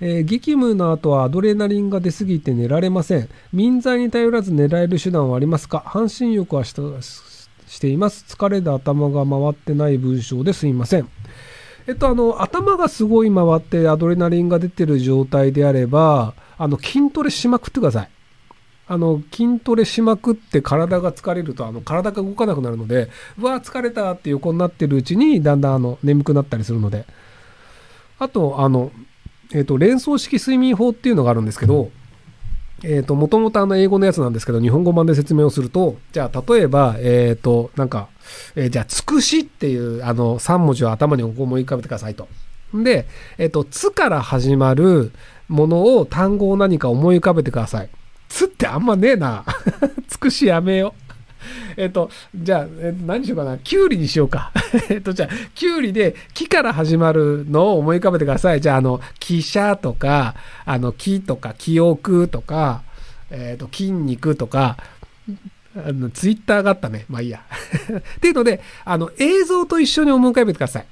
[0.00, 3.28] えー、激務の後はアドレナリンが出すぎて寝られません。
[3.52, 5.82] 民剤に頼らず寝られる手段はありますか？
[5.86, 6.82] 半身浴はして
[7.88, 8.24] います。
[8.28, 11.08] 疲れで頭が回ってない文章ですいません。
[11.86, 18.10] えっと、あの、頭がすごい回ってアドレナリンが出てる状態であれば、あの、筋トレしまくってください。
[18.88, 23.08] あの、筋トレしまくって体が疲れると、あの、体が動かなくなるので、
[23.38, 27.06] うわ、疲れたって横になってるうちに、だんだんあの、眠くなったりするので。
[28.18, 28.90] あと、あの、
[29.52, 31.90] えっ、と、連想式睡眠法っていうのがあるんですけど、
[32.82, 38.08] えっ、と、もともとあの、英語のやつなんですけど、日本語版で説明をすると、じゃあ、例えば、えっ、と、なんか、
[38.54, 42.28] えー、じゃあ、つくしっていう、あの、3文字を頭に思い浮かべてくださいと。
[42.74, 43.06] で、
[43.38, 45.12] えっ、と、つから始まる
[45.48, 47.88] ものを、単語を何か思い浮かべてください。
[48.28, 49.44] つってあんまねえな。
[50.08, 51.05] つくしやめよう。
[51.76, 53.58] えっと、じゃあ、えっと、何しようかな。
[53.58, 54.52] キュウリにしようか。
[54.88, 58.60] えっと、じゃあ、キュウリで、木から始まるのを思い浮かべてください。
[58.60, 62.82] じゃあ、あの、汽車とか、あの、木とか、記憶とか、
[63.30, 64.76] えっと、筋肉とか、
[65.76, 67.04] あの、ツイッターがあったね。
[67.08, 67.42] まあいいや。
[68.16, 70.86] っていうので、あの、映像と一緒に思い浮かべてください。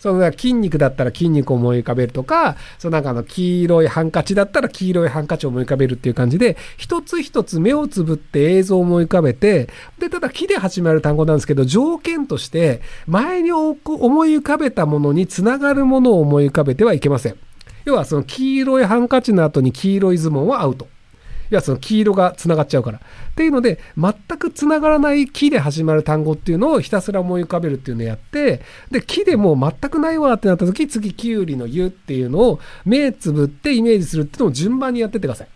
[0.00, 13.76] その筋肉だったら筋肉を思い浮かべるとか、そのなんかの黄色いハンカチだったら黄色いハンカチを思い浮かべるっていう感じで、一つ一つ目をつぶって映像を思い浮かべて、で、ただ木で始まる単語なんですけど、条件として、前に思
[14.26, 17.36] い浮かべたものにつながるものを思い浮かべてはいけません。
[17.84, 20.88] 要はその黄色いハンカチの後に黄色いズボンはアウト。
[21.50, 22.98] いや、その黄色が繋がっちゃうから。
[22.98, 23.00] っ
[23.34, 35.48] ていうので、全く繋がらない木で始まる単語っていうのをひたすら思い浮かべるっていうのをやって、で、木でもう全くないわってなった時、次、キュウリの湯っていうのを目つぶってイメージするっていうのを順番にやってってください。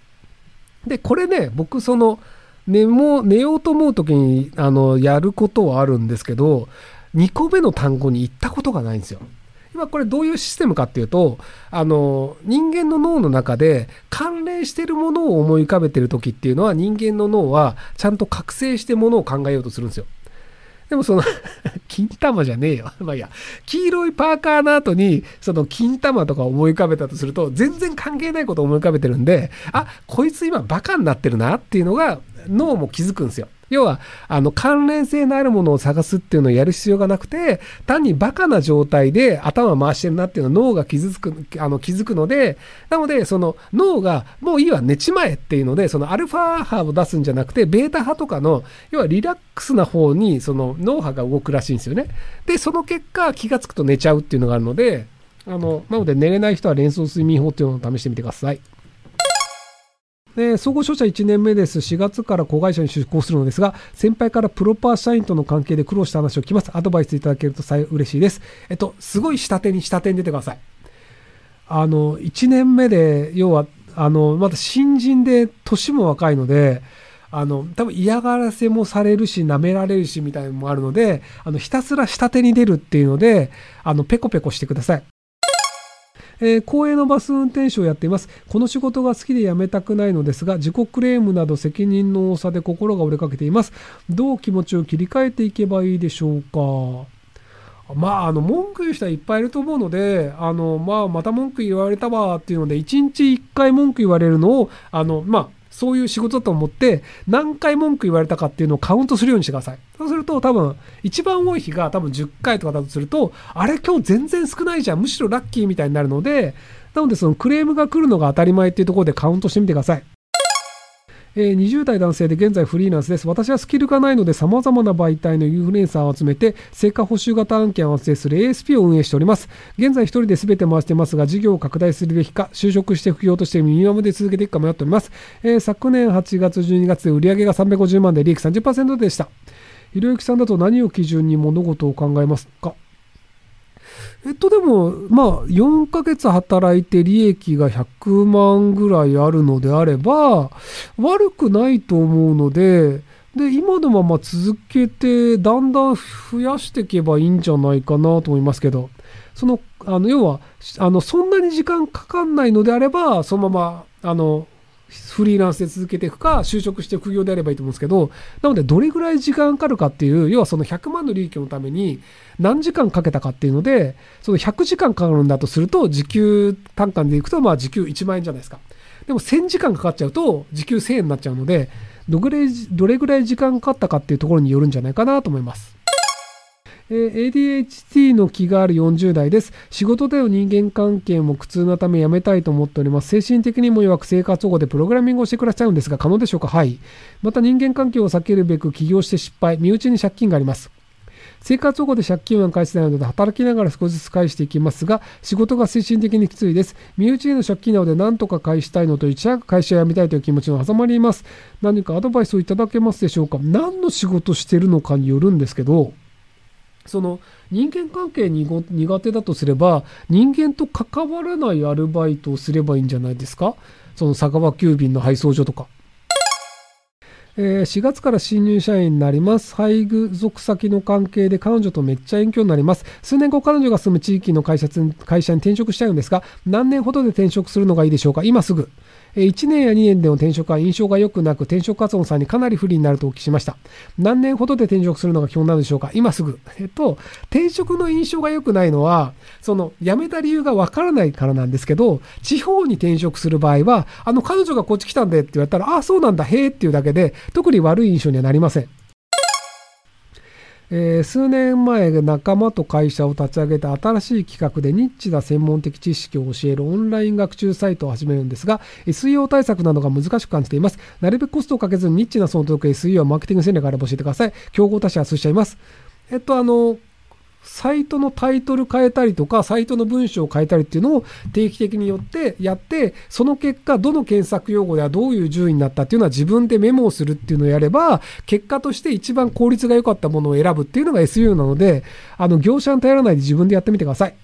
[0.86, 2.18] で、これね、僕その、
[2.66, 6.68] 寝も、寝ようと思う時に、あの、やることはあるんですけど、
[7.14, 9.20] 2個目の単語に行ったことがないんですよ。
[9.74, 11.38] 今これどういうシステムかっていうと、
[11.70, 20.06] あの、人間の脳の中で関連してるものを思い浮かべてる時っていうのは人間の脳はちゃんと覚醒してものを考えようとするんですよ。
[20.88, 21.22] でもその
[21.88, 22.92] 金玉じゃねえよ。
[23.00, 23.28] まあいいや。
[23.66, 33.48] 黄色いパーカーの後に、その金玉とか思い浮かべたとすると、全然関係ないことを思い浮かべてるんで、あ、こいつ今バカになってるなっていうのが脳も気づくんですよ。
[33.74, 42.56] 要は、あの、関連性のあるものを探すっていうのをやる必要がなくて、単にバカな状態で頭回してるなっていうのは脳が気づく、あの、気づくので、
[42.90, 52.08] なので、その脳が、もういいわ、寝ちまえっていうので、そのアルファ波を出すんじゃなくて、ベータ波とかの、要はリラックスな方に、その脳波が動くらしいんですよね。
[52.46, 55.06] で、その結果、気がつくと寝ちゃうっていうのがあるので、
[55.46, 58.60] あの、なので寝れない人は連想睡眠法っていうのを試してみてください。
[60.36, 61.78] で総合商社1年目です。
[61.78, 66.70] 4月から子会社に出向するのですが、先輩からプロパー社員との関係で苦労した話を聞きます。
[66.74, 68.40] アドバイスいただけると嬉しいです。
[68.68, 70.58] えっと、すごい下手に下手に出てください。
[71.68, 76.82] あの、1年目で、要は、あの、まだ新人で年も若いので、
[77.30, 83.50] あの、多分嫌がらせもされるし、舐められるしみたいなのもあるので、あの、ひたすら下手に出るっていうので、
[83.82, 85.13] あの、ペコペコしてください。
[86.44, 88.28] えー、公営のバス運転手をやっています。
[88.48, 93.72] この仕事が好きで辞めたくないのですが、自己クレームなど責任の多さで心が折れかけています。
[94.10, 97.14] どう気持ちを切り替えていけばいいでしょうか。
[97.94, 109.78] まあ、あの、文句言う人はいっぱいいると思うので、あの、まあ、また文句言われたわっていうので、1日1回文句言われるのを、あの、まあ、そういう仕事だと思って、何回文句言われたかっていうのをカウントするようにしてください。
[109.98, 115.00] そうすると多分、一番多い日が多分10回とかだとすると、あれ今日全然少ないじゃん。
[115.00, 116.54] むしろラッキーみたいになるので、
[116.94, 120.04] なのでそのクレームが来るのが当たり前っていうところでカウントしてみてください。
[121.36, 123.26] えー、20代男性で現在フリーランスです。
[123.26, 129.48] 私はスキルがないので様々な媒体のインフルエンサーを集めて成果報酬型案件を発生する ASP を運営しております。
[129.78, 135.10] 現在一人で全て回してますが事業を拡大するべきか就職して副業としてミニマムで続けていくか迷っております。
[135.42, 139.28] えー、昨年8月12月で売上が350万で利益30%でした。
[139.92, 142.74] ひろゆきさんだと何を基準に物事を考えますか？
[144.26, 150.50] えっとでも、まあ、4ヶ月働いて利益が100万ぐらいあるのであれば、
[150.96, 153.02] 悪くないと思うので、
[153.36, 158.90] で、今のまま続けて、だんだん増やしていけばいいんじゃないかなと思いますけど、
[159.34, 160.40] その、あの、要は、
[160.78, 164.46] あの、そんなに時間かかんないのであれば、そのまま、あの、
[165.12, 168.10] フリーランスで続けていくか、就職して副業であればいいと思うんですけど、
[168.42, 172.00] なのでどれぐらい時間かかるかっていう、要はその100万の利益のために
[172.38, 178.58] 何時間かけたかっていうので、その100時間かかるんだとすると、時給単価でいくと、まあ時給1万円じゃないですか。
[179.06, 181.70] でも1000時間かかっちゃうと、時給1000円になっちゃうので、
[182.08, 185.73] どれどれぐらい時間かかったかっていうところによるんじゃないかなと思います。
[186.90, 189.52] え ADHD の気がある40代です。
[189.70, 193.08] 仕事での人間関係も苦痛なため辞めたいと思っております。
[193.08, 196.48] 精神的にも弱く生活保護でプログラミングをして暮らしちゃうんですが、可能でしょうか？
[196.48, 196.78] はい。
[197.22, 200.70] また人間関係を避けるべく起業して失敗、身内に借金があります。
[201.40, 211.22] 生活保護で借金は返せないので働きながら少しずつ返していきますが仕事が精神的にきついです身内への借金なので何とか返したいのと一早く会社を辞めたいという気持ちの狭間にいます
[211.60, 213.38] 何かアドバイスをいただけますでしょうか？
[213.42, 215.92] 何の仕事してるのかによるんですけど
[216.86, 217.20] その
[217.50, 223.54] 人間関係にご苦手だとすれば人間と関わらないアルバイトをすればいいんじゃないですか？
[223.96, 225.66] その佐川急便の配送所とか
[227.36, 229.56] えー4月から新入社員になります。
[229.56, 232.84] 配偶属先の関係で彼女とめっちゃ遠距離になります。
[233.02, 234.68] 数年後彼女が住む地域の会社
[235.04, 238.22] 会社に転職したいんですが、何年ほどで転職するのがいいでしょうか？
[238.22, 238.70] 今すぐ。
[239.16, 243.56] え1年や2年での転職は印象が良くなく、転職活動さんにかなり不利になるとお聞きしました。
[243.98, 245.90] 何年ほどで転職するのが基本なんでしょうか？
[245.94, 246.38] 今すぐ。
[246.58, 246.98] えっと、
[247.30, 258.68] 転職の印象が良くないのは、その、辞めた理由がわからないからなんですけど、地方に転職する場合は、あの、彼女がこっち来たんでって言われたら、ああ、そうなんだ、へえっていうだけで、特に悪い印象にはなりません。
[260.70, 270.78] えー数年前仲間と会社を立ち上げた新しい企画でニッチな専門的知識を教えるオンライン学習サイトを始めるんですが SEO 対策などが難しく感じています。
[271.00, 274.32] なるべくコストをかけずにニッチなその届く SEO マーケティング戦略があれば教えてください。
[274.52, 275.58] 競合他社は数社います。
[276.10, 276.78] えっとあの
[277.44, 291.84] サイトのタイトル変えたりとか、サイトの文章を変えたりっていうのを定期的によってやって、その結果、どの検索用語ではどういう順位になったっていうのは自分でメモをするっていうのをやれば、結果として一番効率が良かったものを選ぶっていうのが SU なので、
[292.16, 294.14] あの、業者に頼らないで自分でやってみてください。